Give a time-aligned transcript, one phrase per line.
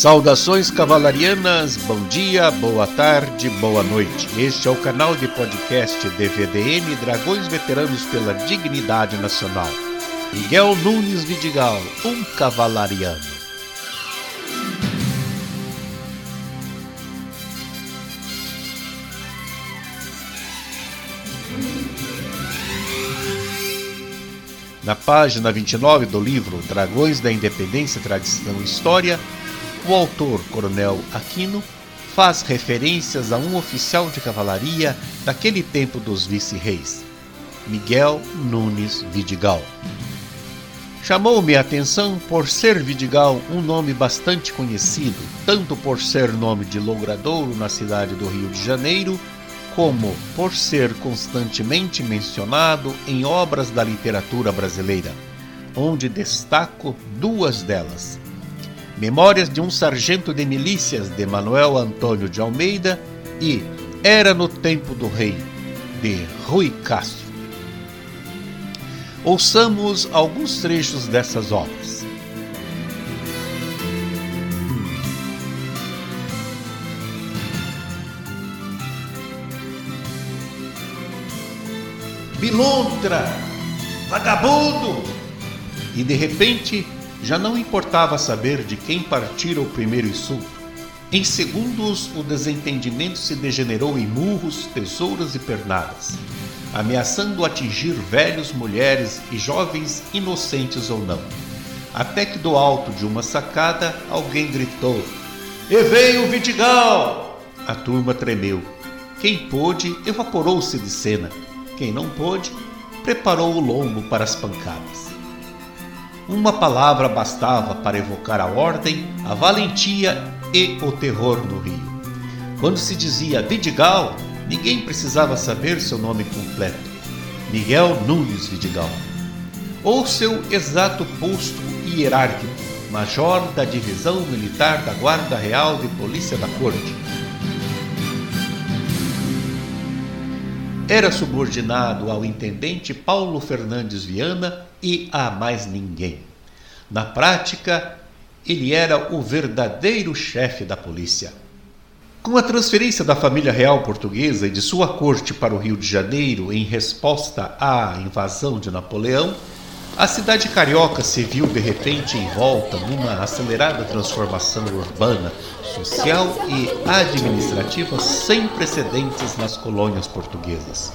[0.00, 4.28] Saudações cavalarianas, bom dia, boa tarde, boa noite.
[4.40, 9.68] Este é o canal de podcast DVDM Dragões Veteranos pela Dignidade Nacional.
[10.32, 13.20] Miguel Nunes Vidigal, um cavalariano.
[24.82, 29.20] Na página 29 do livro Dragões da Independência, Tradição e História,
[29.90, 31.60] o autor, Coronel Aquino,
[32.14, 37.04] faz referências a um oficial de cavalaria daquele tempo dos vice-reis,
[37.66, 39.60] Miguel Nunes Vidigal.
[41.02, 46.78] Chamou-me a atenção por ser Vidigal um nome bastante conhecido, tanto por ser nome de
[46.78, 49.18] logradouro na cidade do Rio de Janeiro,
[49.74, 55.10] como por ser constantemente mencionado em obras da literatura brasileira,
[55.74, 58.19] onde destaco duas delas.
[59.00, 63.00] Memórias de um Sargento de Milícias de Manuel Antônio de Almeida
[63.40, 63.62] e
[64.04, 65.34] Era no Tempo do Rei,
[66.02, 67.24] de Rui Castro.
[69.24, 72.04] Ouçamos alguns trechos dessas obras.
[82.38, 83.24] Bilontra,
[84.10, 85.02] vagabundo!
[85.96, 86.86] E de repente
[87.22, 90.60] já não importava saber de quem partira o primeiro insulto.
[91.12, 96.16] Em segundos, o desentendimento se degenerou em murros, tesouras e pernadas,
[96.72, 101.20] ameaçando atingir velhos, mulheres e jovens inocentes ou não.
[101.92, 105.02] Até que do alto de uma sacada alguém gritou:
[105.68, 107.42] E veio o Vidigal!
[107.66, 108.62] A turma tremeu.
[109.20, 111.28] Quem pôde evaporou-se de cena.
[111.76, 112.52] Quem não pôde,
[113.02, 115.09] preparou o lombo para as pancadas.
[116.30, 120.22] Uma palavra bastava para evocar a ordem, a valentia
[120.54, 122.02] e o terror no rio.
[122.60, 124.14] Quando se dizia Vidigal,
[124.48, 126.78] ninguém precisava saber seu nome completo.
[127.50, 128.88] Miguel Nunes Vidigal.
[129.82, 132.52] Ou seu exato posto hierárquico,
[132.92, 136.94] major da Divisão Militar da Guarda Real de Polícia da Corte
[140.90, 146.18] Era subordinado ao intendente Paulo Fernandes Viana e a mais ninguém.
[146.90, 147.96] Na prática,
[148.44, 151.32] ele era o verdadeiro chefe da polícia.
[152.24, 155.86] Com a transferência da família real portuguesa e de sua corte para o Rio de
[155.86, 159.36] Janeiro em resposta à invasão de Napoleão,
[159.96, 165.32] a cidade carioca se viu de repente envolta numa acelerada transformação urbana,
[165.74, 170.92] social e administrativa sem precedentes nas colônias portuguesas.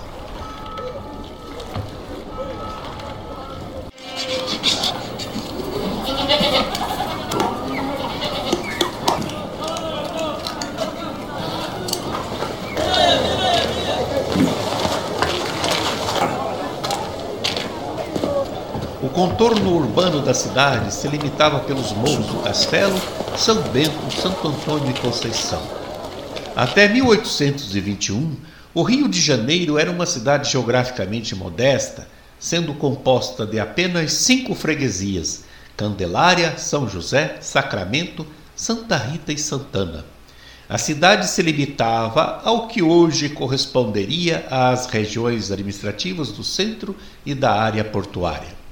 [20.36, 23.00] Cidade se limitava pelos morros do Castelo,
[23.38, 25.62] São Bento, Santo Antônio e Conceição.
[26.56, 28.36] Até 1821,
[28.74, 32.08] o Rio de Janeiro era uma cidade geograficamente modesta,
[32.38, 40.06] sendo composta de apenas cinco freguesias: Candelária, São José, Sacramento, Santa Rita e Santana.
[40.68, 47.54] A cidade se limitava ao que hoje corresponderia às regiões administrativas do centro e da
[47.54, 48.65] área portuária.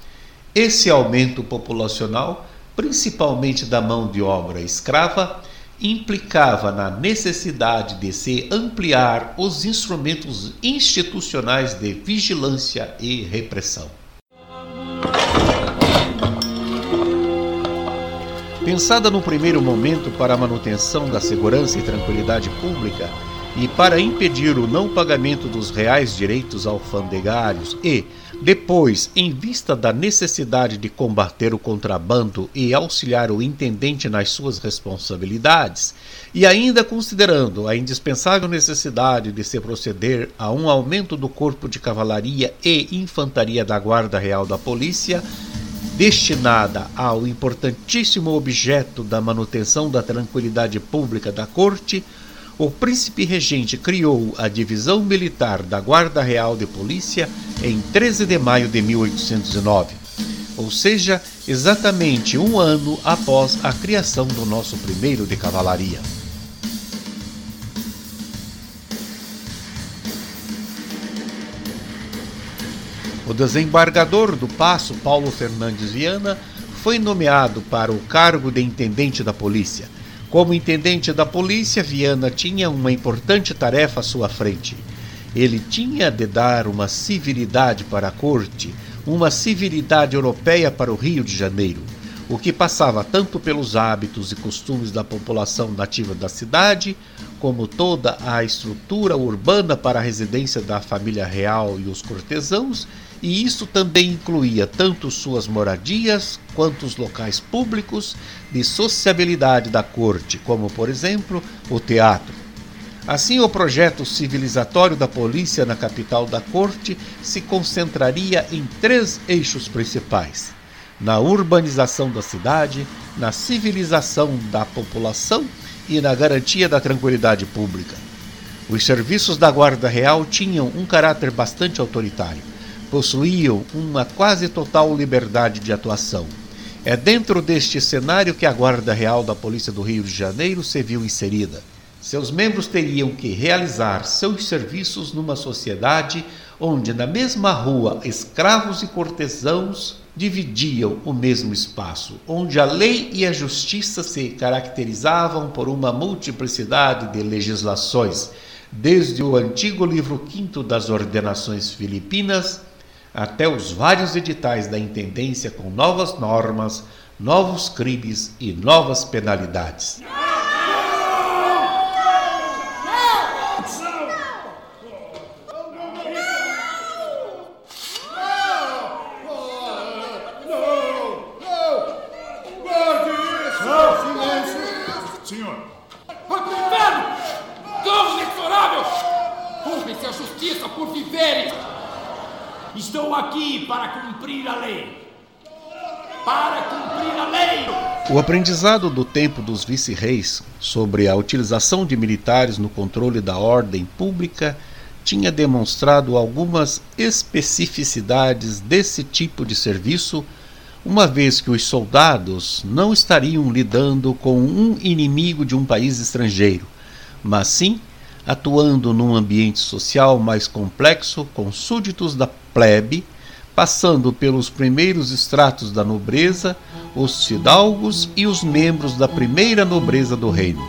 [0.55, 5.41] Esse aumento populacional, principalmente da mão de obra escrava,
[5.81, 13.89] implicava na necessidade de se ampliar os instrumentos institucionais de vigilância e repressão.
[18.63, 23.09] Pensada no primeiro momento para a manutenção da segurança e tranquilidade pública
[23.55, 28.03] e para impedir o não pagamento dos reais direitos alfandegários e,
[28.41, 34.57] depois, em vista da necessidade de combater o contrabando e auxiliar o intendente nas suas
[34.57, 35.93] responsabilidades,
[36.33, 41.79] e ainda considerando a indispensável necessidade de se proceder a um aumento do corpo de
[41.79, 45.23] cavalaria e infantaria da Guarda Real da Polícia,
[45.95, 52.03] destinada ao importantíssimo objeto da manutenção da tranquilidade pública da Corte,
[52.57, 57.27] o príncipe regente criou a Divisão Militar da Guarda Real de Polícia
[57.63, 59.95] em 13 de maio de 1809,
[60.55, 65.99] ou seja, exatamente um ano após a criação do nosso primeiro de cavalaria.
[73.25, 76.37] O desembargador do Passo, Paulo Fernandes Viana,
[76.83, 79.92] foi nomeado para o cargo de intendente da polícia
[80.33, 84.75] Como intendente da polícia, Viana tinha uma importante tarefa à sua frente.
[85.35, 88.73] Ele tinha de dar uma civilidade para a corte,
[89.05, 91.83] uma civilidade europeia para o Rio de Janeiro,
[92.27, 96.97] o que passava tanto pelos hábitos e costumes da população nativa da cidade,
[97.39, 102.87] como toda a estrutura urbana para a residência da família real e os cortesãos,
[103.23, 108.17] e isso também incluía tanto suas moradias quanto os locais públicos
[108.51, 112.35] de sociabilidade da corte, como, por exemplo, o teatro.
[113.07, 119.69] Assim, o projeto civilizatório da polícia na capital da corte se concentraria em três eixos
[119.69, 120.51] principais:
[120.99, 122.85] na urbanização da cidade,
[123.17, 125.45] na civilização da população
[125.87, 127.95] e na garantia da tranquilidade pública.
[128.69, 132.52] Os serviços da Guarda Real tinham um caráter bastante autoritário.
[132.93, 136.27] Possuíam uma quase total liberdade de atuação.
[136.85, 140.83] É dentro deste cenário que a Guarda Real da Polícia do Rio de Janeiro se
[140.83, 141.63] viu inserida.
[141.99, 146.23] Seus membros teriam que realizar seus serviços numa sociedade
[146.59, 153.25] onde, na mesma rua, escravos e cortesãos dividiam o mesmo espaço, onde a lei e
[153.25, 158.29] a justiça se caracterizavam por uma multiplicidade de legislações,
[158.71, 162.61] desde o antigo livro quinto das ordenações filipinas
[163.13, 166.83] até os vários editais da intendência com novas normas,
[167.19, 170.01] novos crimes e novas penalidades.
[194.43, 194.87] Cumprir a lei.
[196.25, 197.65] Para cumprir a lei.
[198.09, 203.85] O aprendizado do tempo dos vice-reis sobre a utilização de militares no controle da ordem
[203.97, 204.57] pública
[205.05, 210.23] tinha demonstrado algumas especificidades desse tipo de serviço,
[210.85, 216.65] uma vez que os soldados não estariam lidando com um inimigo de um país estrangeiro,
[217.21, 217.79] mas sim
[218.25, 223.03] atuando num ambiente social mais complexo com súditos da plebe,
[223.55, 226.55] passando pelos primeiros estratos da nobreza,
[226.95, 230.61] os fidalgos e os membros da primeira nobreza do reino.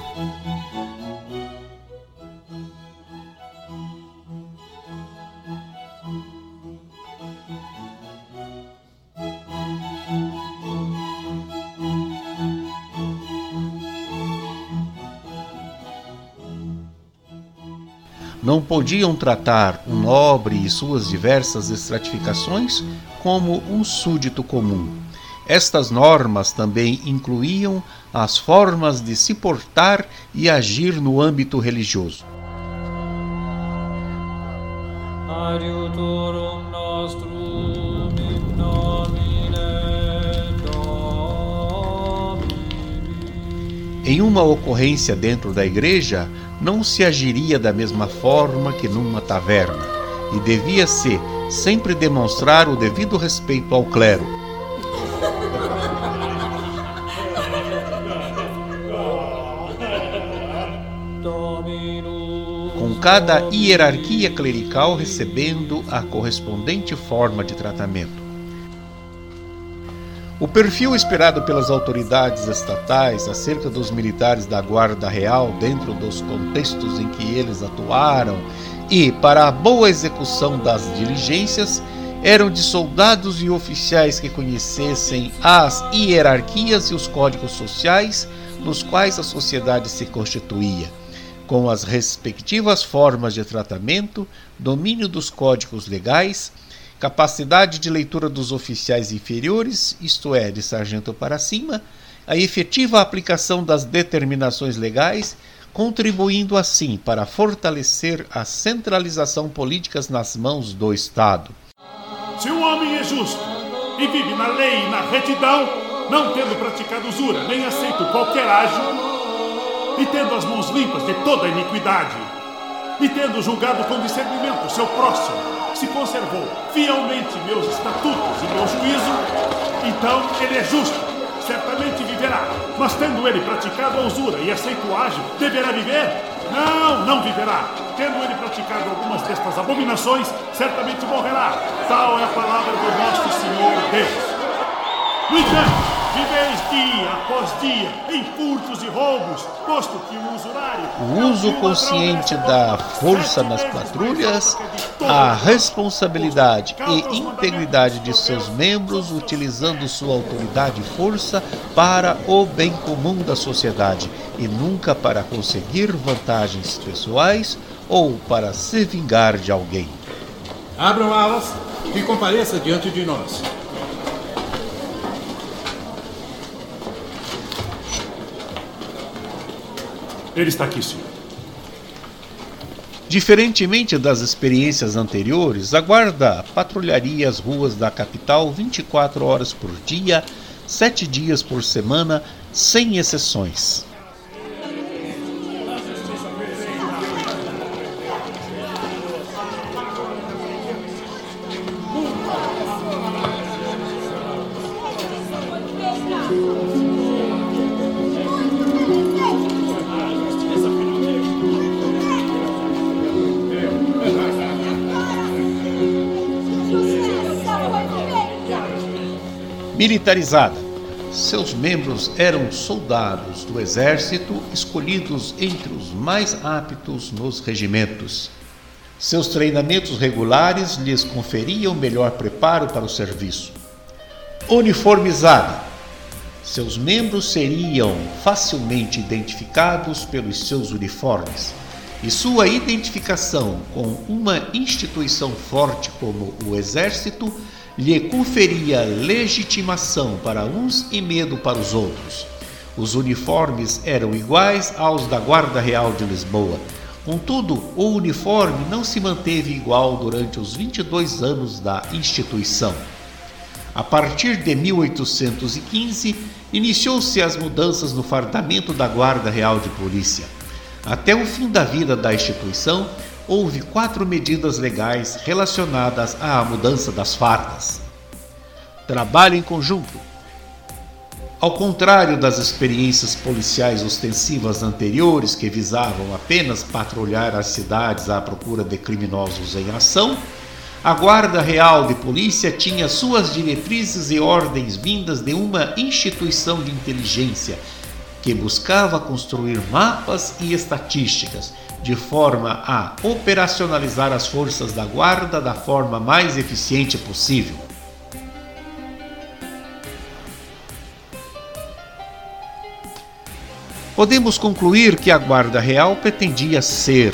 [18.44, 22.84] Não podiam tratar um nobre e suas diversas estratificações
[23.22, 24.86] como um súdito comum.
[25.46, 27.82] Estas normas também incluíam
[28.12, 32.24] as formas de se portar e agir no âmbito religioso.
[44.06, 46.28] Em uma ocorrência dentro da igreja,
[46.64, 49.86] não se agiria da mesma forma que numa taverna,
[50.34, 54.24] e devia-se sempre demonstrar o devido respeito ao clero.
[62.78, 68.23] Com cada hierarquia clerical recebendo a correspondente forma de tratamento.
[70.40, 76.98] O perfil esperado pelas autoridades estatais acerca dos militares da Guarda Real dentro dos contextos
[76.98, 78.36] em que eles atuaram
[78.90, 81.80] e para a boa execução das diligências
[82.24, 88.26] eram de soldados e oficiais que conhecessem as hierarquias e os códigos sociais
[88.58, 90.90] nos quais a sociedade se constituía,
[91.46, 94.26] com as respectivas formas de tratamento,
[94.58, 96.50] domínio dos códigos legais
[97.04, 101.82] capacidade de leitura dos oficiais inferiores, isto é, de sargento para cima,
[102.26, 105.36] a efetiva aplicação das determinações legais,
[105.70, 111.54] contribuindo assim para fortalecer a centralização política nas mãos do Estado.
[112.38, 113.38] Se o homem é justo
[113.98, 115.68] e vive na lei e na retidão,
[116.10, 118.82] não tendo praticado usura nem aceito qualquer ágio,
[119.98, 122.16] e tendo as mãos limpas de toda iniquidade,
[123.00, 125.36] e tendo julgado com discernimento seu próximo,
[125.74, 129.10] se conservou fielmente meus estatutos e meu juízo,
[129.84, 130.98] então ele é justo,
[131.40, 132.42] certamente viverá.
[132.78, 136.34] Mas tendo ele praticado a usura e aceito o ágil, deverá viver?
[136.52, 137.64] Não, não viverá.
[137.96, 141.58] Tendo ele praticado algumas destas abominações, certamente morrerá.
[141.88, 144.34] Tal é a palavra do nosso Senhor Deus.
[145.30, 150.88] No entanto, Viveis dia após dia em furtos e roubos, posto que o usurário.
[151.00, 154.56] O uso consciente da força nas patrulhas,
[155.00, 161.42] a responsabilidade e integridade de seus membros, utilizando sua autoridade e força
[161.74, 168.84] para o bem comum da sociedade e nunca para conseguir vantagens pessoais ou para se
[168.84, 169.88] vingar de alguém.
[170.78, 171.52] Abram alas
[171.92, 173.42] e compareça diante de nós.
[180.36, 181.04] Ele está aqui, senhor.
[183.08, 190.24] Diferentemente das experiências anteriores, a guarda patrulharia as ruas da capital 24 horas por dia,
[190.66, 192.22] sete dias por semana,
[192.52, 193.84] sem exceções.
[220.04, 220.54] Militarizada.
[221.10, 228.30] Seus membros eram soldados do exército escolhidos entre os mais aptos nos regimentos.
[228.98, 233.52] Seus treinamentos regulares lhes conferiam melhor preparo para o serviço.
[234.48, 235.62] Uniformizada.
[236.42, 241.54] Seus membros seriam facilmente identificados pelos seus uniformes,
[242.02, 247.32] e sua identificação com uma instituição forte como o Exército
[247.76, 252.26] lhe conferia legitimação para uns e medo para os outros.
[252.76, 256.58] Os uniformes eram iguais aos da Guarda Real de Lisboa.
[257.04, 262.74] Contudo, o uniforme não se manteve igual durante os 22 anos da instituição.
[263.74, 266.16] A partir de 1815,
[266.52, 270.24] iniciou-se as mudanças no fardamento da Guarda Real de Polícia.
[270.86, 272.88] Até o fim da vida da instituição,
[273.26, 277.80] houve quatro medidas legais relacionadas à mudança das fardas.
[278.86, 279.98] Trabalho em conjunto.
[281.40, 288.64] Ao contrário das experiências policiais ostensivas anteriores que visavam apenas patrulhar as cidades à procura
[288.64, 290.16] de criminosos em ação,
[290.82, 296.70] a Guarda Real de Polícia tinha suas diretrizes e ordens vindas de uma instituição de
[296.70, 297.58] inteligência
[298.24, 301.52] que buscava construir mapas e estatísticas
[301.82, 307.54] de forma a operacionalizar as forças da Guarda da forma mais eficiente possível.
[313.94, 317.12] Podemos concluir que a Guarda Real pretendia ser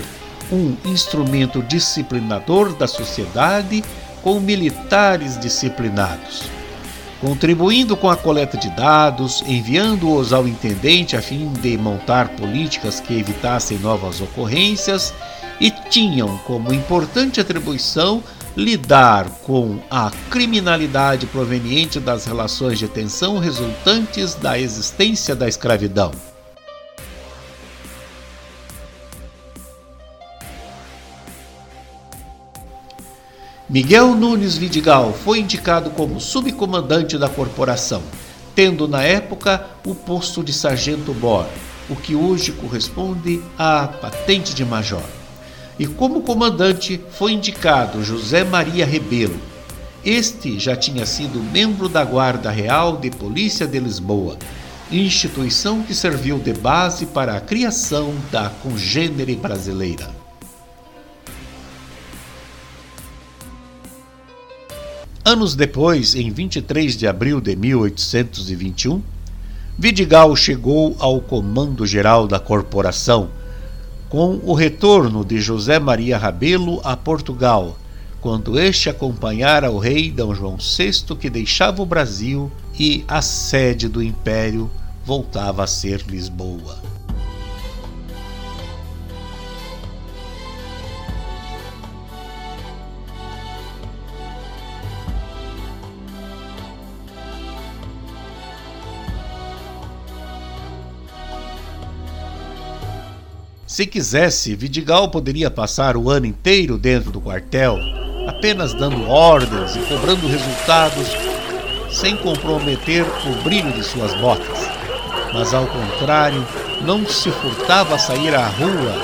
[0.53, 3.83] um instrumento disciplinador da sociedade
[4.23, 6.60] com militares disciplinados
[7.21, 13.19] contribuindo com a coleta de dados, enviando-os ao intendente a fim de montar políticas que
[13.19, 15.13] evitassem novas ocorrências
[15.61, 18.23] e tinham como importante atribuição
[18.57, 26.30] lidar com a criminalidade proveniente das relações de tensão resultantes da existência da escravidão.
[33.73, 38.03] Miguel Nunes Vidigal foi indicado como subcomandante da corporação,
[38.53, 41.47] tendo na época o posto de sargento-mor,
[41.89, 45.05] o que hoje corresponde à patente de major.
[45.79, 49.39] E como comandante foi indicado José Maria Rebelo.
[50.05, 54.37] Este já tinha sido membro da Guarda Real de Polícia de Lisboa,
[54.91, 60.20] instituição que serviu de base para a criação da congênere brasileira.
[65.23, 69.03] Anos depois, em 23 de abril de 1821,
[69.79, 73.29] Vidigal chegou ao comando geral da corporação,
[74.09, 77.79] com o retorno de José Maria Rabelo a Portugal,
[78.19, 80.23] quando este acompanhara o rei D.
[80.35, 84.71] João VI que deixava o Brasil e a sede do império
[85.05, 86.90] voltava a ser Lisboa.
[103.81, 107.79] Se quisesse, Vidigal poderia passar o ano inteiro dentro do quartel,
[108.29, 111.09] apenas dando ordens e cobrando resultados,
[111.91, 114.69] sem comprometer o brilho de suas botas.
[115.33, 116.47] Mas ao contrário,
[116.83, 119.01] não se furtava a sair à rua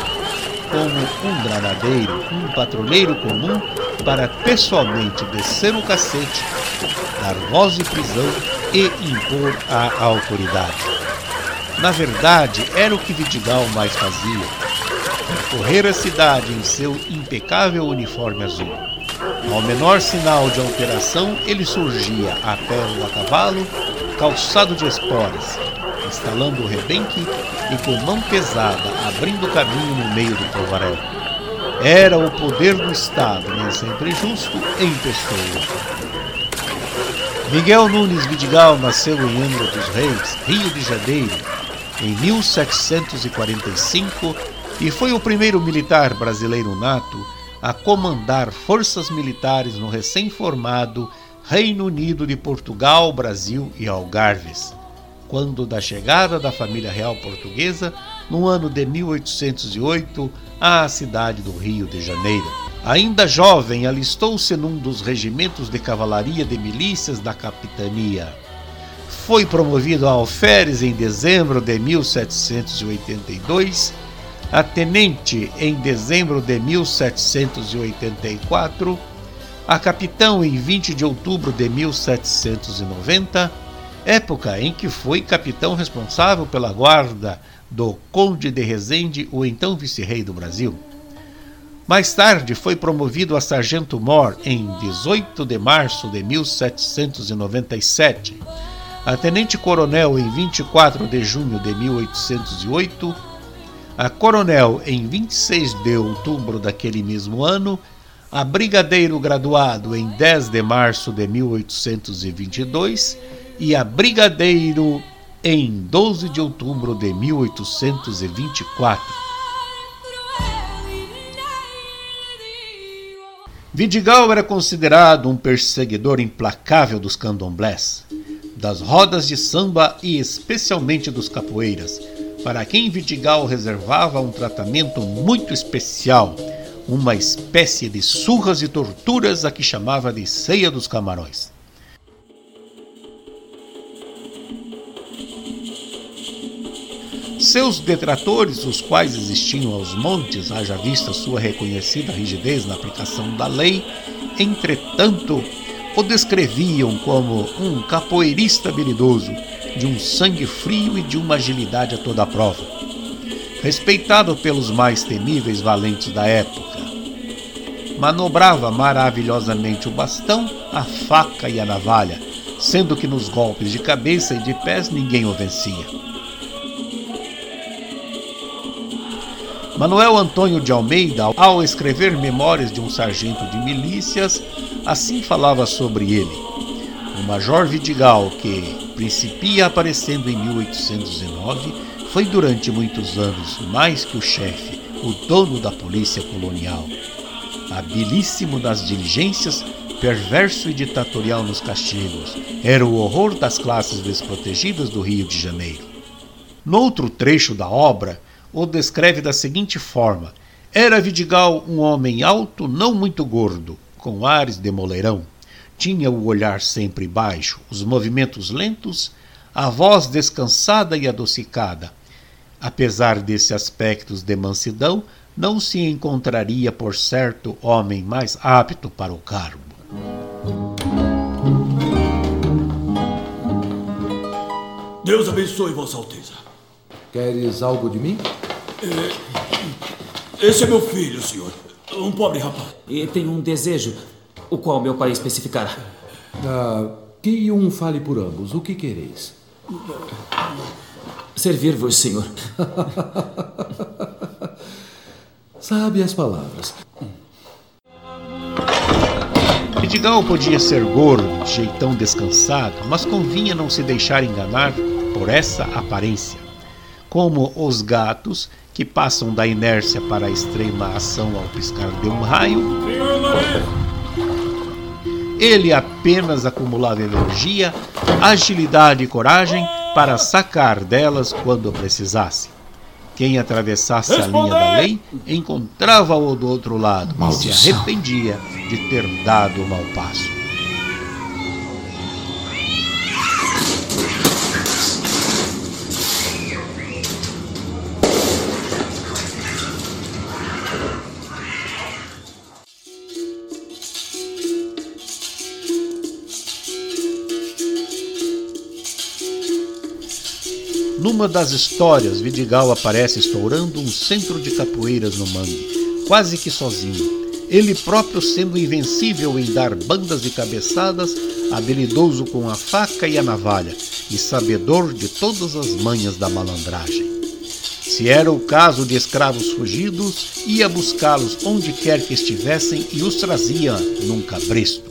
[0.71, 3.59] como um granadeiro, um patroneiro comum,
[4.05, 6.45] para pessoalmente descer o cacete,
[7.23, 8.31] dar voz de prisão
[8.75, 10.97] e impor a autoridade.
[11.79, 14.66] Na verdade, era o que Vidigal mais fazia:
[15.51, 18.73] correr a cidade em seu impecável uniforme azul.
[19.53, 23.67] Ao menor sinal de alteração, ele surgia a pé ou a cavalo,
[24.19, 25.59] calçado de esporas,
[26.07, 27.27] instalando o rebenque
[27.73, 30.97] e com mão pesada abrindo caminho no meio do povaréu.
[31.83, 35.61] Era o poder do Estado, nem sempre justo, em pessoa.
[37.53, 41.37] Miguel Nunes Vidigal nasceu em Angra dos Reis, Rio de Janeiro,
[42.01, 44.35] em 1745
[44.81, 47.25] e foi o primeiro militar brasileiro nato
[47.63, 51.11] a comandar forças militares no recém-formado
[51.45, 54.75] Reino Unido de Portugal, Brasil e Algarves
[55.29, 57.93] quando da chegada da família real portuguesa,
[58.31, 60.31] no ano de 1808,
[60.61, 62.45] à cidade do Rio de Janeiro.
[62.85, 68.33] Ainda jovem, alistou-se num dos regimentos de cavalaria de milícias da capitania.
[69.27, 73.93] Foi promovido a alferes em dezembro de 1782,
[74.53, 78.99] a tenente em dezembro de 1784,
[79.67, 83.67] a capitão em 20 de outubro de 1790
[84.07, 90.23] época em que foi capitão responsável pela guarda do Conde de Resende, o então vice-rei
[90.23, 90.79] do Brasil.
[91.89, 98.41] Mais tarde foi promovido a sargento-mor em 18 de março de 1797,
[99.05, 103.13] a tenente-coronel em 24 de junho de 1808,
[103.97, 107.79] a coronel em 26 de outubro daquele mesmo ano,
[108.31, 113.17] a brigadeiro graduado em 10 de março de 1822
[113.59, 115.03] e a Brigadeiro
[115.43, 119.27] em 12 de outubro de 1824.
[123.73, 128.05] Vidigal era considerado um perseguidor implacável dos candomblés,
[128.57, 132.01] das rodas de samba e especialmente dos capoeiras,
[132.47, 136.37] para quem Vidigal reservava um tratamento muito especial,
[136.87, 141.51] uma espécie de surras e torturas a que chamava de ceia dos camarões.
[147.41, 153.49] Seus detratores, os quais existiam aos montes, haja vista sua reconhecida rigidez na aplicação da
[153.49, 153.85] lei,
[154.39, 155.43] entretanto,
[155.97, 159.33] o descreviam como um capoeirista habilidoso,
[159.77, 162.65] de um sangue frio e de uma agilidade a toda prova.
[163.63, 166.79] Respeitado pelos mais temíveis valentes da época,
[167.99, 172.21] manobrava maravilhosamente o bastão, a faca e a navalha,
[172.59, 175.87] sendo que nos golpes de cabeça e de pés ninguém o vencia.
[179.77, 184.43] Manuel Antônio de Almeida, ao escrever Memórias de um Sargento de Milícias,
[184.87, 186.47] assim falava sobre ele.
[187.21, 191.73] O Major Vidigal, que principia aparecendo em 1819,
[192.11, 196.89] foi durante muitos anos mais que o chefe, o dono da polícia colonial.
[197.71, 199.63] Habilíssimo nas diligências,
[200.01, 205.85] perverso e ditatorial nos castigos, era o horror das classes desprotegidas do Rio de Janeiro.
[206.65, 208.21] Noutro trecho da obra,
[208.53, 210.33] o descreve da seguinte forma:
[210.73, 215.36] Era Vidigal um homem alto, não muito gordo, com ares de moleirão.
[215.79, 219.13] Tinha o olhar sempre baixo, os movimentos lentos,
[219.55, 221.93] a voz descansada e adocicada.
[222.61, 225.05] Apesar desses aspectos de mansidão,
[225.37, 229.61] não se encontraria, por certo, homem mais apto para o cargo.
[235.05, 236.33] Deus abençoe Vossa Alteza.
[237.13, 238.19] Queres algo de mim?
[238.83, 241.53] É, esse é meu filho, senhor.
[241.93, 242.75] Um pobre rapaz.
[242.89, 243.95] E tem um desejo,
[244.51, 245.77] o qual meu pai especificará.
[246.45, 246.91] Ah,
[247.23, 248.55] que um fale por ambos.
[248.55, 249.35] O que quereis?
[251.35, 252.27] Servir-vos, senhor.
[255.59, 256.75] Sabe as palavras.
[259.81, 264.73] Vidigal podia ser gordo, de jeitão descansado, mas convinha não se deixar enganar
[265.13, 266.39] por essa aparência.
[267.09, 272.21] Como os gatos que passam da inércia para a extrema ação ao piscar de um
[272.21, 273.86] raio.
[275.39, 277.75] Ele apenas acumulava energia,
[278.21, 282.51] agilidade e coragem para sacar delas quando precisasse.
[283.17, 287.51] Quem atravessasse a linha da lei encontrava-o do outro lado Maldição.
[287.51, 290.36] e se arrependia de ter dado o mau passo.
[311.17, 317.31] Numa das histórias, Vidigal aparece estourando um centro de capoeiras no mangue, quase que sozinho.
[317.49, 321.15] Ele próprio sendo invencível em dar bandas e cabeçadas,
[321.53, 323.75] habilidoso com a faca e a navalha,
[324.11, 327.11] e sabedor de todas as manhas da malandragem.
[327.81, 333.15] Se era o caso de escravos fugidos, ia buscá-los onde quer que estivessem e os
[333.15, 334.86] trazia num cabresto.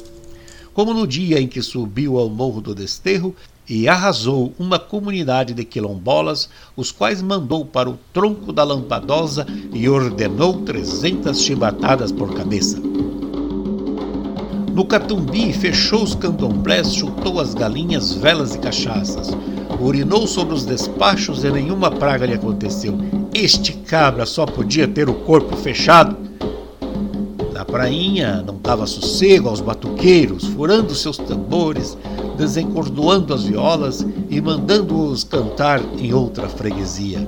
[0.76, 3.34] Como no dia em que subiu ao Morro do Desterro
[3.68, 9.88] e arrasou uma comunidade de quilombolas, os quais mandou para o tronco da lampadosa e
[9.88, 12.78] ordenou trezentas chibatadas por cabeça.
[14.74, 19.30] No Catumbi, fechou os candomblés, chutou as galinhas, velas e cachaças.
[19.80, 22.98] Urinou sobre os despachos e nenhuma praga lhe aconteceu.
[23.34, 26.25] Este cabra só podia ter o corpo fechado.
[27.65, 31.97] Na prainha não dava sossego aos batuqueiros, furando seus tambores,
[32.38, 37.28] desencordoando as violas e mandando-os cantar em outra freguesia.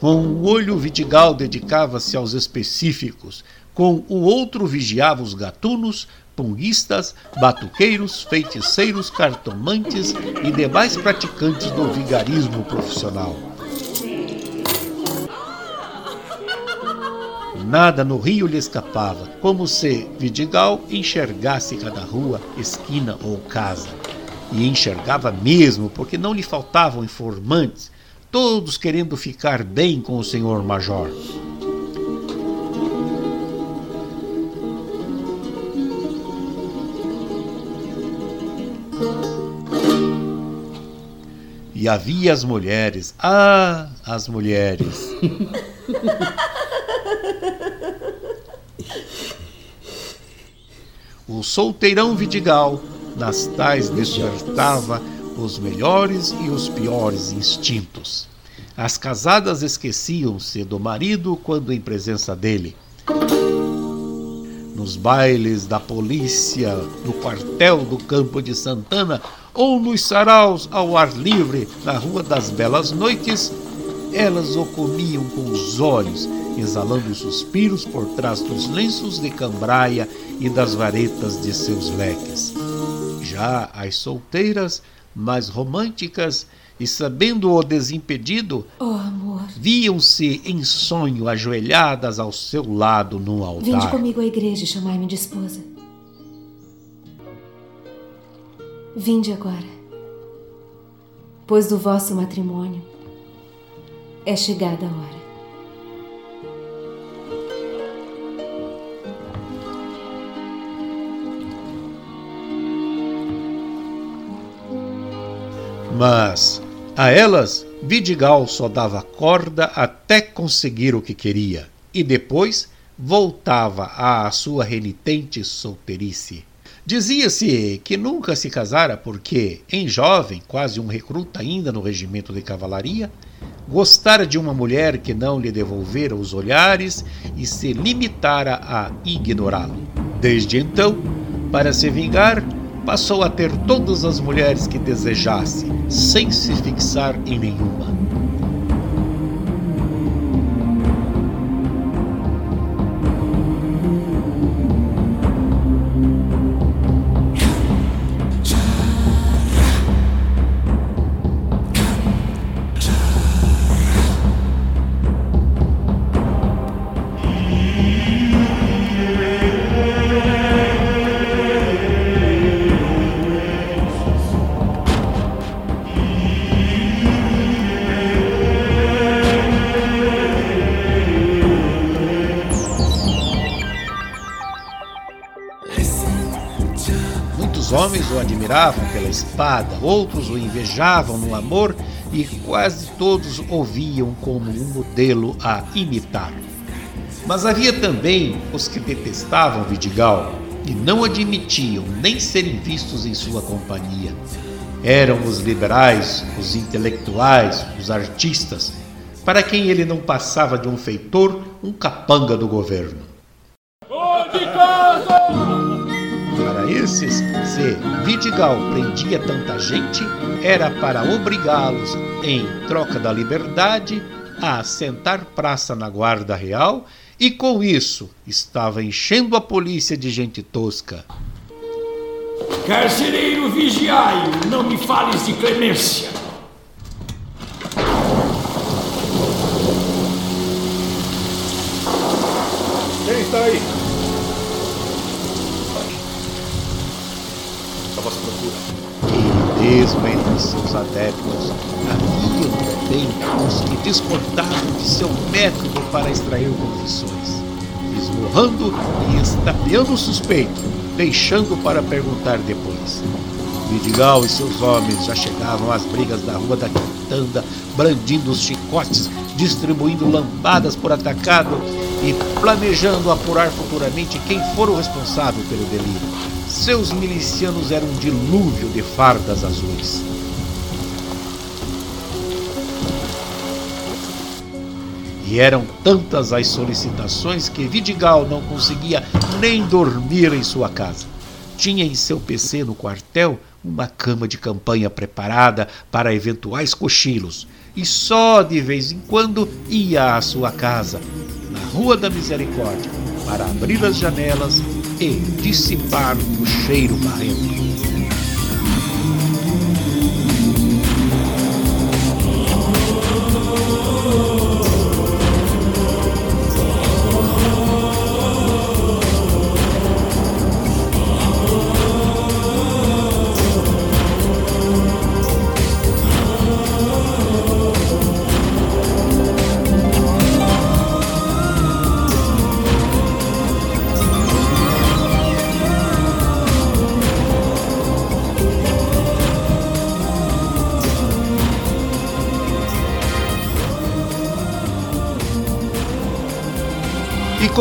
[0.00, 8.22] Com um olho Vidigal dedicava-se aos específicos, com o outro vigiava os gatunos, punguistas, batuqueiros,
[8.22, 13.53] feiticeiros, cartomantes e demais praticantes do vigarismo profissional.
[17.66, 23.88] Nada no rio lhe escapava, como se Vidigal enxergasse cada rua, esquina ou casa.
[24.52, 27.90] E enxergava mesmo, porque não lhe faltavam informantes,
[28.30, 31.10] todos querendo ficar bem com o senhor major.
[41.74, 43.14] E havia as mulheres.
[43.18, 45.08] Ah, as mulheres.
[51.26, 52.80] o solteirão Vidigal,
[53.16, 55.00] nas tais despertava
[55.36, 58.28] os melhores e os piores instintos.
[58.76, 62.76] As casadas esqueciam-se do marido quando em presença dele.
[64.74, 69.22] Nos bailes da polícia, no quartel do campo de Santana
[69.54, 73.52] ou nos saraus ao ar livre na Rua das Belas Noites,
[74.12, 80.08] elas o comiam com os olhos, exalando suspiros por trás dos lenços de cambraia
[80.40, 82.54] e das varetas de seus leques.
[83.22, 84.82] Já as solteiras,
[85.14, 86.46] mais românticas,
[86.78, 93.64] e sabendo o desimpedido, oh, viam-se em sonho ajoelhadas ao seu lado num altar.
[93.64, 95.60] Vinde comigo à igreja e chamai-me de esposa.
[98.96, 99.66] Vinde agora,
[101.46, 102.82] pois do vosso matrimônio
[104.24, 105.23] é chegada a hora.
[115.94, 116.60] Mas
[116.96, 124.30] a elas Vidigal só dava corda até conseguir o que queria e depois voltava à
[124.30, 126.44] sua renitente solteirice.
[126.86, 132.42] Dizia-se que nunca se casara porque, em jovem, quase um recruta ainda no regimento de
[132.42, 133.10] cavalaria,
[133.66, 137.04] gostara de uma mulher que não lhe devolvera os olhares
[137.36, 139.82] e se limitara a ignorá-lo.
[140.20, 140.98] Desde então,
[141.50, 142.44] para se vingar,
[142.84, 148.03] passou a ter todas as mulheres que desejasse, sem se fixar em nenhuma.
[189.84, 191.76] Outros o invejavam no amor
[192.12, 196.32] e quase todos o viam como um modelo a imitar.
[197.26, 200.34] Mas havia também os que detestavam Vidigal
[200.66, 204.12] e não admitiam nem serem vistos em sua companhia.
[204.82, 208.72] Eram os liberais, os intelectuais, os artistas,
[209.24, 213.00] para quem ele não passava de um feitor, um capanga do governo.
[216.36, 217.22] Para esses,
[217.64, 220.02] que Vidigal prendia tanta gente
[220.42, 224.02] era para obrigá-los, em troca da liberdade,
[224.38, 226.84] a assentar praça na Guarda Real
[227.18, 231.06] e com isso estava enchendo a polícia de gente tosca.
[232.66, 236.10] Carcereiro, vigiai, não me fales de clemência.
[243.06, 243.83] Quem está aí?
[248.04, 248.84] À procura.
[249.08, 251.50] E mesmo entre seus adeptos
[251.90, 252.50] haviam
[252.84, 253.08] também
[253.46, 257.42] os que discordavam de seu método para extrair confissões,
[257.98, 258.74] esmurrando
[259.10, 260.60] e estapeando o suspeito,
[260.98, 263.02] deixando para perguntar depois.
[263.70, 267.42] Vidigal e seus homens já chegavam às brigas da rua da Quintanda,
[267.74, 271.56] brandindo os chicotes, distribuindo lambadas por atacado
[272.02, 276.33] e planejando apurar futuramente quem for o responsável pelo delírio.
[276.54, 280.00] Seus milicianos eram um dilúvio de fardas azuis.
[285.26, 289.02] E eram tantas as solicitações que Vidigal não conseguia
[289.40, 291.06] nem dormir em sua casa.
[291.58, 297.84] Tinha em seu PC no quartel uma cama de campanha preparada para eventuais cochilos e
[297.84, 301.00] só de vez em quando ia à sua casa,
[301.50, 302.90] na Rua da Misericórdia,
[303.26, 304.62] para abrir as janelas
[305.00, 305.10] e
[305.42, 307.93] dissipar o cheiro barrento.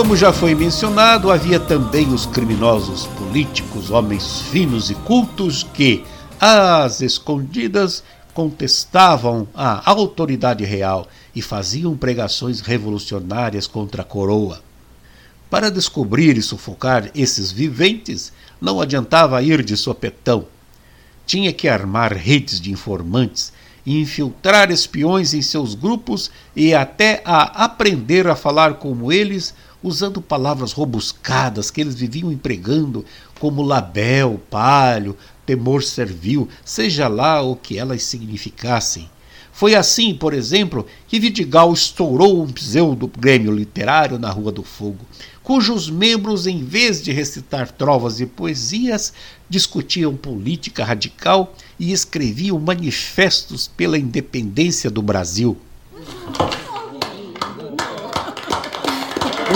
[0.03, 6.03] Como já foi mencionado, havia também os criminosos políticos, homens finos e cultos que,
[6.37, 14.61] às escondidas, contestavam a autoridade real e faziam pregações revolucionárias contra a coroa.
[15.49, 20.47] Para descobrir e sufocar esses viventes, não adiantava ir de sopetão.
[21.25, 23.53] Tinha que armar redes de informantes
[23.85, 30.71] infiltrar espiões em seus grupos e até a aprender a falar como eles usando palavras
[30.71, 33.05] robuscadas que eles viviam empregando,
[33.39, 39.09] como label, palho, temor servil, seja lá o que elas significassem.
[39.51, 45.05] Foi assim, por exemplo, que Vidigal estourou um pseudo grêmio literário na Rua do Fogo,
[45.43, 49.13] cujos membros, em vez de recitar trovas e poesias,
[49.47, 55.55] discutiam política radical e escreviam manifestos pela independência do Brasil.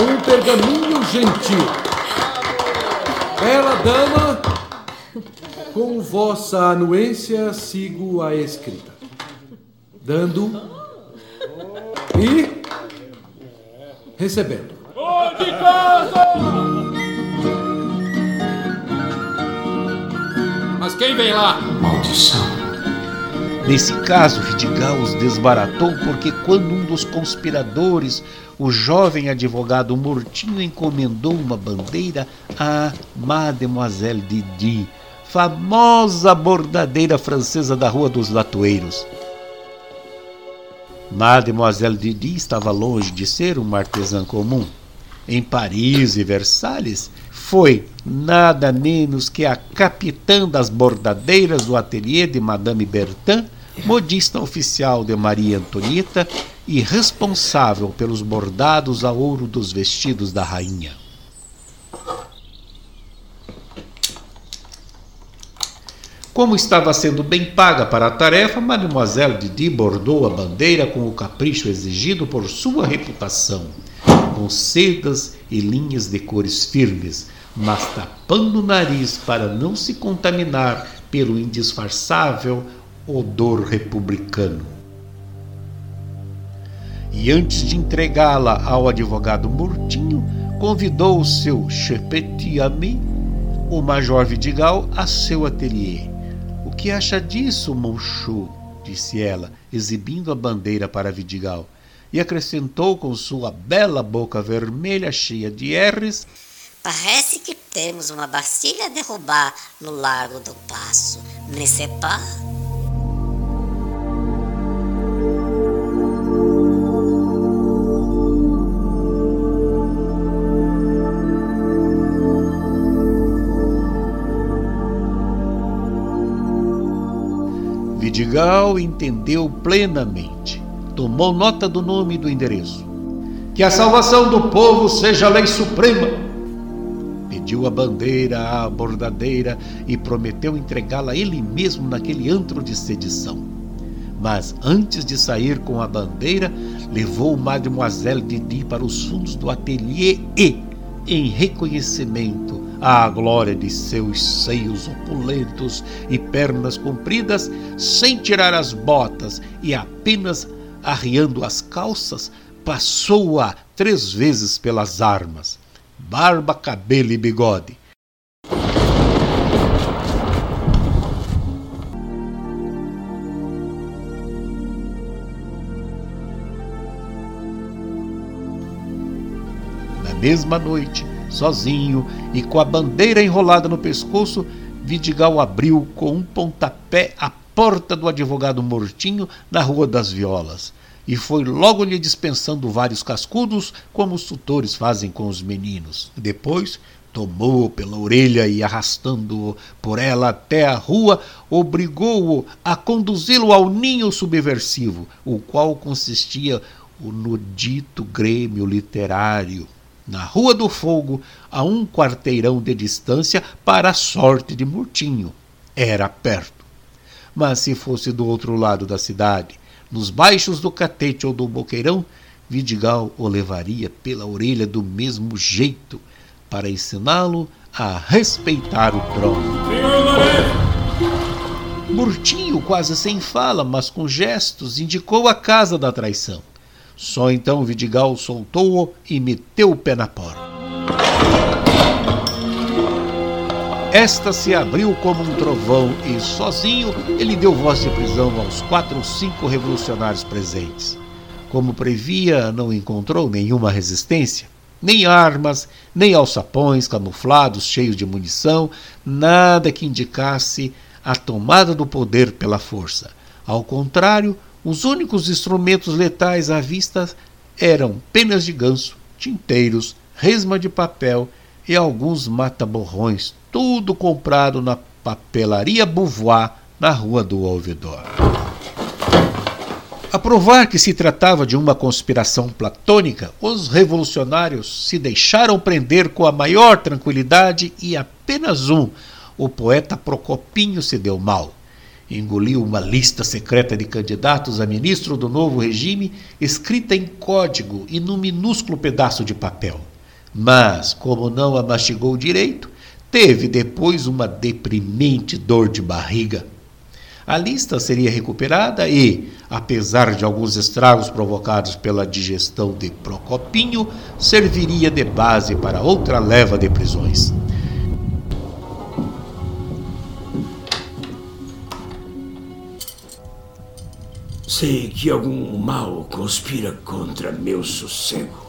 [0.00, 1.66] Um pergaminho gentil.
[3.40, 4.42] Bela dama,
[5.74, 8.92] com vossa anuência sigo a escrita.
[10.02, 10.60] Dando
[12.18, 12.62] e
[14.16, 14.74] recebendo.
[15.38, 16.24] de casa!
[20.78, 21.60] Mas quem vem lá?
[21.80, 22.58] Maldição.
[23.68, 28.24] Nesse caso, Vidigal os desbaratou porque quando um dos conspiradores
[28.58, 32.26] o jovem advogado Murtinho encomendou uma bandeira
[32.58, 34.88] a Mademoiselle Didi,
[35.24, 39.06] famosa bordadeira francesa da Rua dos Latoeiros.
[41.10, 44.66] Mademoiselle Didi estava longe de ser uma artesã comum.
[45.26, 52.40] Em Paris e Versalhes, foi nada menos que a capitã das bordadeiras do ateliê de
[52.40, 53.46] Madame Bertin,
[53.84, 56.26] modista oficial de Maria Antonieta
[56.66, 60.92] e responsável pelos bordados a ouro dos vestidos da rainha.
[66.38, 71.12] Como estava sendo bem paga para a tarefa, Mademoiselle Didi bordou a bandeira com o
[71.12, 73.66] capricho exigido por sua reputação,
[74.36, 80.86] com sedas e linhas de cores firmes, mas tapando o nariz para não se contaminar
[81.10, 82.62] pelo indisfarçável
[83.08, 84.78] odor republicano
[87.20, 90.24] e antes de entregá-la ao advogado Murtinho,
[90.60, 93.00] convidou o seu chepeti ami,
[93.70, 96.08] o Major Vidigal, a seu ateliê.
[96.64, 98.48] O que acha disso, Monchu?
[98.84, 101.66] disse ela, exibindo a bandeira para Vidigal,
[102.12, 106.26] e acrescentou com sua bela boca vermelha cheia de R's.
[106.82, 112.57] Parece que temos uma Bastilha a derrubar no Largo do Passo, n'est-ce pas?
[128.18, 130.60] Vidigal entendeu plenamente.
[130.96, 132.84] Tomou nota do nome e do endereço.
[133.54, 136.08] Que a salvação do povo seja a lei suprema.
[137.30, 143.38] Pediu a bandeira à bordadeira e prometeu entregá-la ele mesmo naquele antro de sedição.
[144.20, 146.52] Mas antes de sair com a bandeira,
[146.92, 150.60] levou Mademoiselle Didi para os fundos do ateliê e,
[151.06, 159.42] em reconhecimento à glória de seus seios opulentos e pernas compridas, sem tirar as botas
[159.62, 160.48] e apenas
[160.82, 162.30] arriando as calças,
[162.64, 165.58] passou-a três vezes pelas armas,
[165.98, 167.78] barba, cabelo e bigode,
[180.20, 184.46] mesma noite, sozinho e com a bandeira enrolada no pescoço,
[184.82, 190.72] Vidigal abriu com um pontapé a porta do advogado Mortinho na Rua das Violas
[191.08, 196.12] e foi logo lhe dispensando vários cascudos, como os tutores fazem com os meninos.
[196.14, 196.78] Depois
[197.14, 204.12] tomou pela orelha e arrastando-o por ela até a rua, obrigou-o a conduzi-lo ao ninho
[204.12, 206.60] subversivo, o qual consistia
[207.00, 209.66] no dito grêmio literário
[210.08, 215.32] na Rua do Fogo, a um quarteirão de distância, para a sorte de Murtinho.
[215.76, 216.64] Era perto.
[217.34, 219.60] Mas se fosse do outro lado da cidade,
[219.92, 222.04] nos baixos do Catete ou do Boqueirão,
[222.48, 226.00] Vidigal o levaria pela orelha do mesmo jeito,
[226.48, 229.58] para ensiná-lo a respeitar o trono.
[231.90, 236.42] Murtinho, quase sem fala, mas com gestos, indicou a casa da traição.
[236.98, 240.40] Só então Vidigal soltou-o e meteu o pé na porta.
[243.92, 248.96] Esta se abriu como um trovão e, sozinho, ele deu voz de prisão aos quatro
[248.96, 250.98] ou cinco revolucionários presentes.
[251.50, 254.48] Como previa, não encontrou nenhuma resistência,
[254.82, 258.68] nem armas, nem alçapões camuflados cheios de munição,
[259.06, 263.10] nada que indicasse a tomada do poder pela força.
[263.46, 264.36] Ao contrário,
[264.68, 267.08] os únicos instrumentos letais à vista
[267.58, 271.26] eram penas de ganso, tinteiros, resma de papel
[271.66, 278.02] e alguns mata-borrões, tudo comprado na papelaria Beauvoir, na Rua do Ouvidor.
[280.12, 286.26] A provar que se tratava de uma conspiração platônica, os revolucionários se deixaram prender com
[286.26, 288.90] a maior tranquilidade e apenas um,
[289.38, 291.54] o poeta Procopinho, se deu mal
[292.10, 298.00] engoliu uma lista secreta de candidatos a ministro do novo regime, escrita em código e
[298.00, 299.80] num minúsculo pedaço de papel.
[300.34, 302.70] Mas, como não a mastigou direito,
[303.10, 306.46] teve depois uma deprimente dor de barriga.
[307.26, 313.86] A lista seria recuperada e, apesar de alguns estragos provocados pela digestão de Procopinho,
[314.18, 317.34] serviria de base para outra leva de prisões.
[324.48, 328.48] Sei que algum mal conspira contra meu sossego.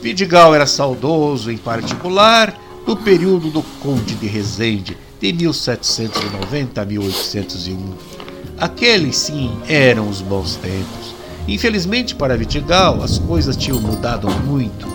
[0.00, 7.92] Vidigal era saudoso, em particular, do período do Conde de Resende, de 1790 a 1801.
[8.56, 11.12] Aqueles, sim, eram os bons tempos.
[11.48, 14.86] Infelizmente para Vidigal, as coisas tinham mudado muito.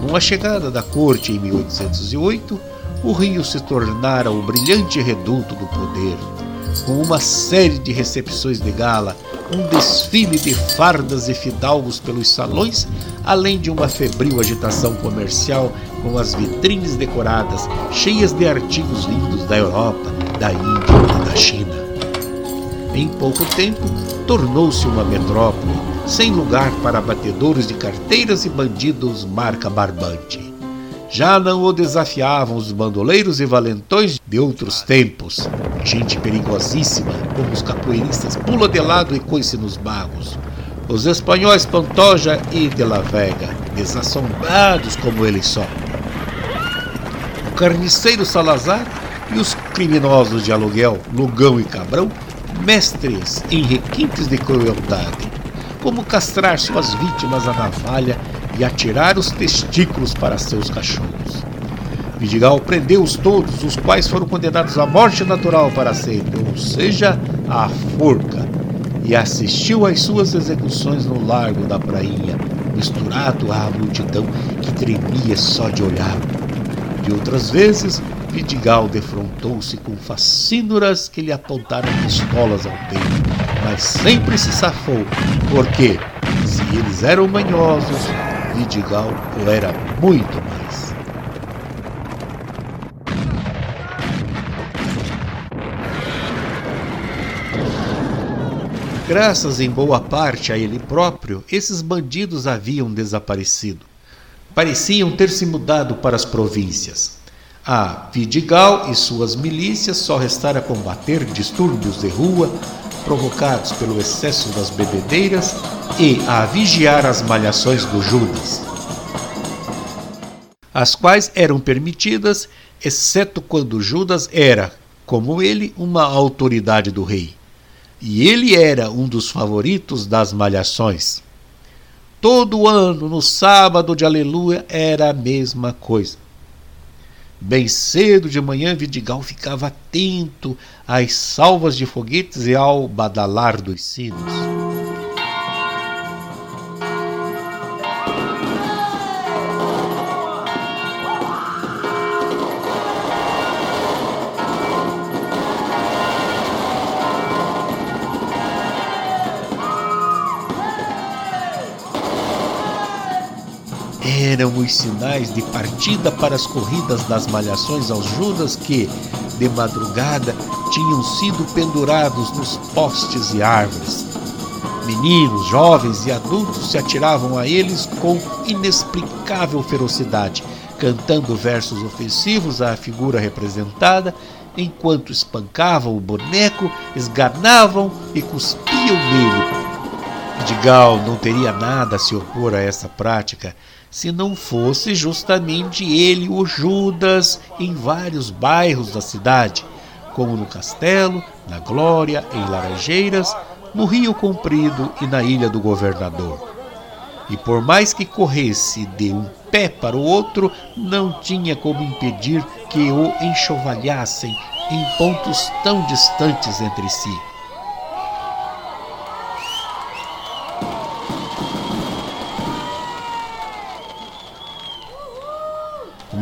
[0.00, 2.60] Com a chegada da corte em 1808,
[3.04, 6.41] o Rio se tornara o brilhante reduto do poder
[6.80, 9.16] com uma série de recepções de gala,
[9.54, 12.86] um desfile de fardas e fidalgos pelos salões,
[13.24, 15.72] além de uma febril agitação comercial
[16.02, 21.82] com as vitrines decoradas, cheias de artigos vindos da Europa, da Índia e da China.
[22.94, 23.82] Em pouco tempo,
[24.26, 25.72] tornou-se uma metrópole,
[26.06, 30.51] sem lugar para batedores de carteiras e bandidos marca barbante.
[31.12, 35.46] Já não o desafiavam os bandoleiros e valentões de outros tempos.
[35.84, 40.38] Gente perigosíssima, como os capoeiristas Pula de Lado e Coice nos Barros.
[40.88, 45.66] Os espanhóis Pantoja e de la Vega, desassombrados como eles só.
[47.46, 48.86] O carniceiro Salazar
[49.34, 52.10] e os criminosos de aluguel, Lugão e Cabrão,
[52.64, 55.30] mestres em requintes de crueldade.
[55.82, 58.16] Como castrar suas vítimas à navalha
[58.58, 61.44] e atirar os testículos para seus cachorros.
[62.18, 67.68] Vidigal prendeu-os todos, os quais foram condenados à morte natural para sempre, ou seja, à
[67.98, 68.48] forca,
[69.04, 72.36] e assistiu às suas execuções no largo da prainha,
[72.76, 74.24] misturado à multidão
[74.60, 76.16] que tremia só de olhar.
[77.02, 78.00] De outras vezes,
[78.30, 83.30] Vidigal defrontou-se com facínoras que lhe apontaram pistolas ao peito,
[83.64, 85.04] mas sempre se safou,
[85.50, 85.98] porque
[86.46, 88.06] se Se eles eram manhosos,
[88.62, 89.08] Vidigal
[89.44, 90.94] o era muito mais.
[99.08, 103.84] Graças em boa parte a ele próprio, esses bandidos haviam desaparecido.
[104.54, 107.18] Pareciam ter se mudado para as províncias.
[107.66, 112.48] A Vidigal e suas milícias só restara combater distúrbios de rua
[113.04, 115.56] provocados pelo excesso das bebedeiras
[115.98, 118.62] e a vigiar as malhações do Judas,
[120.72, 122.48] as quais eram permitidas,
[122.82, 124.72] exceto quando Judas era,
[125.04, 127.34] como ele, uma autoridade do rei.
[128.00, 131.22] E ele era um dos favoritos das malhações.
[132.20, 136.21] Todo ano, no sábado de Aleluia, era a mesma coisa.
[137.44, 143.82] Bem cedo de manhã, Vidigal ficava atento às salvas de foguetes e ao badalar dos
[143.82, 144.32] sinos.
[164.04, 168.88] Eram os sinais de partida para as corridas das malhações aos Judas que,
[169.38, 170.34] de madrugada,
[170.72, 174.04] tinham sido pendurados nos postes e árvores.
[174.84, 180.42] Meninos, jovens e adultos se atiravam a eles com inexplicável ferocidade,
[180.78, 184.12] cantando versos ofensivos à figura representada,
[184.56, 189.62] enquanto espancavam o boneco, esganavam e cuspiam nele.
[190.38, 193.54] Vidigal não teria nada a se opor a essa prática,
[193.92, 199.62] se não fosse justamente ele, o Judas, em vários bairros da cidade,
[200.14, 203.36] como no Castelo, na Glória, em Laranjeiras,
[203.74, 206.54] no Rio Comprido e na Ilha do Governador.
[207.28, 212.42] E por mais que corresse de um pé para o outro, não tinha como impedir
[212.70, 214.34] que o enxovalhassem
[214.70, 217.31] em pontos tão distantes entre si.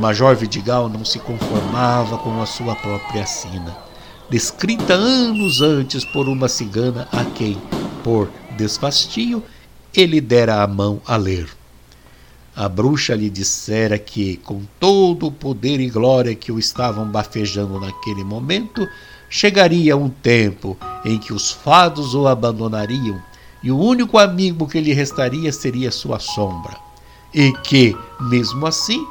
[0.00, 3.76] Major Vidigal não se conformava com a sua própria sina,
[4.30, 7.60] descrita anos antes por uma cigana a quem,
[8.02, 9.42] por desfastio,
[9.94, 11.46] ele dera a mão a ler.
[12.56, 17.78] A bruxa lhe dissera que, com todo o poder e glória que o estavam bafejando
[17.78, 18.88] naquele momento,
[19.28, 23.20] chegaria um tempo em que os fados o abandonariam
[23.62, 26.74] e o único amigo que lhe restaria seria sua sombra,
[27.34, 29.06] e que, mesmo assim,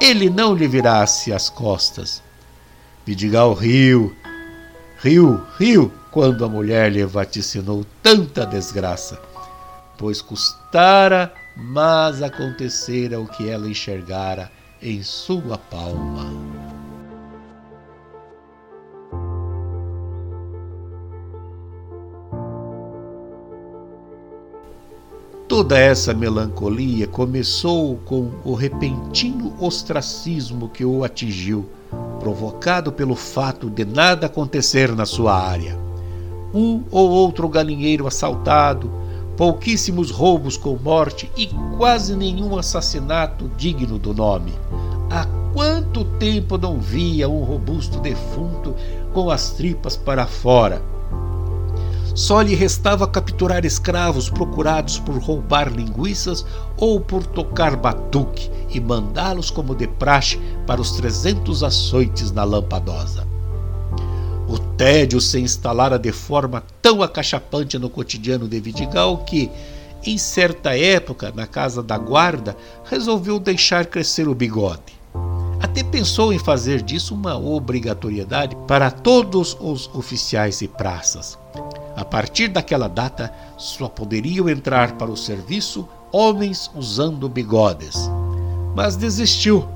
[0.00, 2.22] ele não lhe virasse as costas.
[3.04, 4.14] Vidigal riu,
[4.98, 9.20] riu, riu, quando a mulher lhe vaticinou tanta desgraça,
[9.98, 16.53] pois custara, mas acontecera o que ela enxergara em sua palma.
[25.56, 31.64] Toda essa melancolia começou com o repentino ostracismo que o atingiu,
[32.18, 35.78] provocado pelo fato de nada acontecer na sua área.
[36.52, 38.90] Um ou outro galinheiro assaltado,
[39.36, 41.46] pouquíssimos roubos com morte e
[41.78, 44.52] quase nenhum assassinato digno do nome.
[45.08, 48.74] Há quanto tempo não via um robusto defunto
[49.12, 50.82] com as tripas para fora?
[52.14, 56.46] Só lhe restava capturar escravos procurados por roubar linguiças
[56.76, 63.26] ou por tocar batuque e mandá-los como de praxe para os trezentos açoites na lampadosa.
[64.48, 69.50] O tédio se instalara de forma tão acachapante no cotidiano de Vidigal que,
[70.04, 74.94] em certa época, na casa da guarda, resolveu deixar crescer o bigode.
[75.60, 81.38] Até pensou em fazer disso uma obrigatoriedade para todos os oficiais e praças.
[81.96, 88.10] A partir daquela data, só poderiam entrar para o serviço homens usando bigodes.
[88.74, 89.66] Mas desistiu,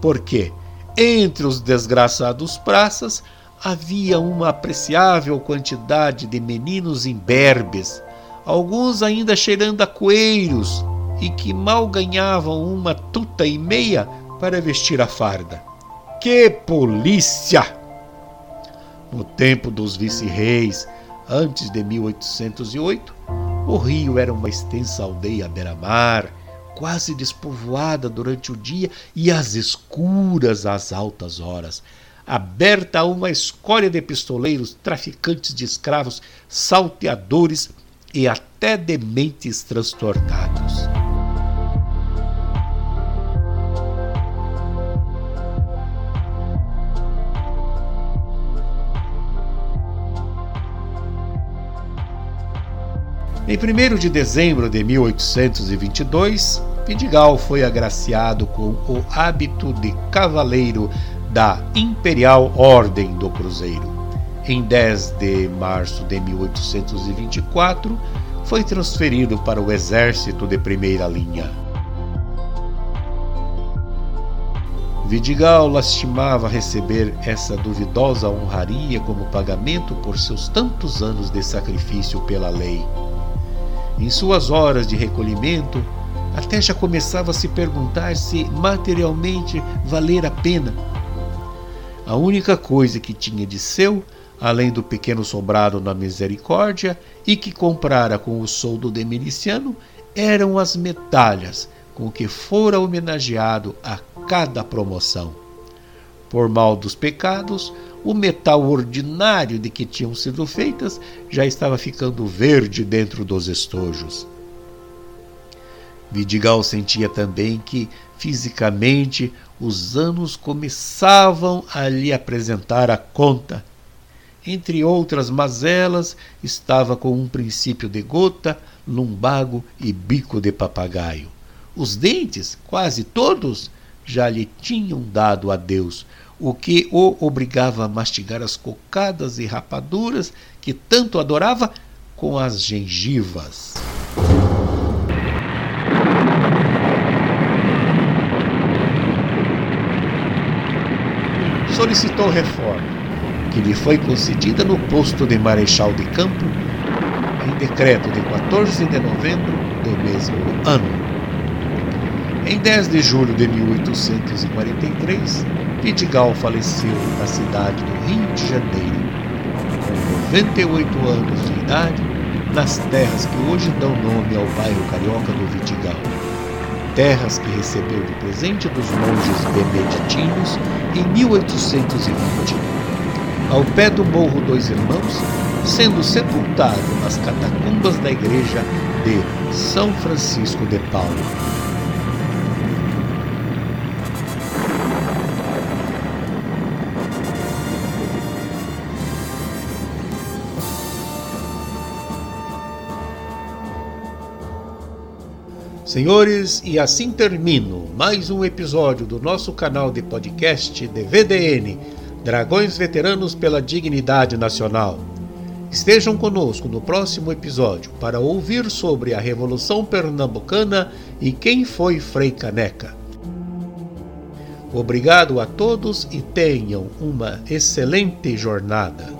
[0.00, 0.52] porque
[0.96, 3.22] entre os desgraçados praças
[3.62, 8.02] havia uma apreciável quantidade de meninos imberbes,
[8.44, 10.84] alguns ainda cheirando a coelhos
[11.20, 14.08] e que mal ganhavam uma tuta e meia
[14.38, 15.62] para vestir a farda.
[16.20, 17.64] Que polícia!
[19.12, 20.86] No tempo dos vice-reis,
[21.30, 23.14] Antes de 1808,
[23.66, 26.32] o Rio era uma extensa aldeia à beira-mar,
[26.74, 31.82] quase despovoada durante o dia e às escuras às altas horas,
[32.26, 37.68] aberta a uma escória de pistoleiros, traficantes de escravos, salteadores
[38.14, 41.07] e até dementes transtornados.
[53.48, 60.90] Em 1 de dezembro de 1822, Vidigal foi agraciado com o hábito de cavaleiro
[61.30, 63.90] da Imperial Ordem do Cruzeiro.
[64.46, 67.98] Em 10 de março de 1824,
[68.44, 71.50] foi transferido para o exército de primeira linha.
[75.06, 82.50] Vidigal lastimava receber essa duvidosa honraria como pagamento por seus tantos anos de sacrifício pela
[82.50, 82.84] lei.
[84.00, 85.84] Em suas horas de recolhimento,
[86.36, 90.72] até já começava a se perguntar se materialmente valer a pena.
[92.06, 94.04] A única coisa que tinha de seu,
[94.40, 99.76] além do pequeno sobrado na misericórdia e que comprara com o soldo de miliciano,
[100.14, 105.34] eram as medalhas com que fora homenageado a cada promoção.
[106.30, 107.72] Por mal dos pecados,
[108.04, 114.26] o metal ordinário de que tinham sido feitas já estava ficando verde dentro dos estojos.
[116.10, 123.64] Vidigal sentia também que, fisicamente, os anos começavam a lhe apresentar a conta.
[124.46, 131.28] Entre outras mazelas, estava com um princípio de gota, lumbago e bico de papagaio.
[131.76, 133.70] Os dentes, quase todos,
[134.04, 136.06] já lhe tinham dado adeus,
[136.40, 141.72] o que o obrigava a mastigar as cocadas e rapaduras que tanto adorava
[142.16, 143.74] com as gengivas.
[151.74, 152.82] Solicitou reforma,
[153.52, 156.44] que lhe foi concedida no posto de Marechal de Campo,
[157.46, 159.52] em decreto de 14 de novembro
[159.84, 160.36] do mesmo
[160.66, 161.07] ano.
[162.48, 165.44] Em 10 de julho de 1843,
[165.82, 168.96] Vidigal faleceu na cidade do Rio de Janeiro,
[169.86, 169.92] com
[170.34, 172.02] 98 anos de idade,
[172.54, 176.00] nas terras que hoje dão nome ao bairro carioca do Vidigal.
[176.94, 180.58] Terras que recebeu de presente dos monges beneditinos
[180.96, 182.56] em 1820,
[183.50, 185.22] ao pé do Morro Dois Irmãos,
[185.66, 188.64] sendo sepultado nas catacumbas da igreja
[189.04, 191.67] de São Francisco de Paulo.
[205.88, 211.78] Senhores, e assim termino mais um episódio do nosso canal de podcast DVDN
[212.22, 214.98] Dragões Veteranos pela Dignidade Nacional.
[215.70, 222.32] Estejam conosco no próximo episódio para ouvir sobre a Revolução Pernambucana e quem foi Frei
[222.32, 222.94] Caneca.
[224.70, 229.17] Obrigado a todos e tenham uma excelente jornada.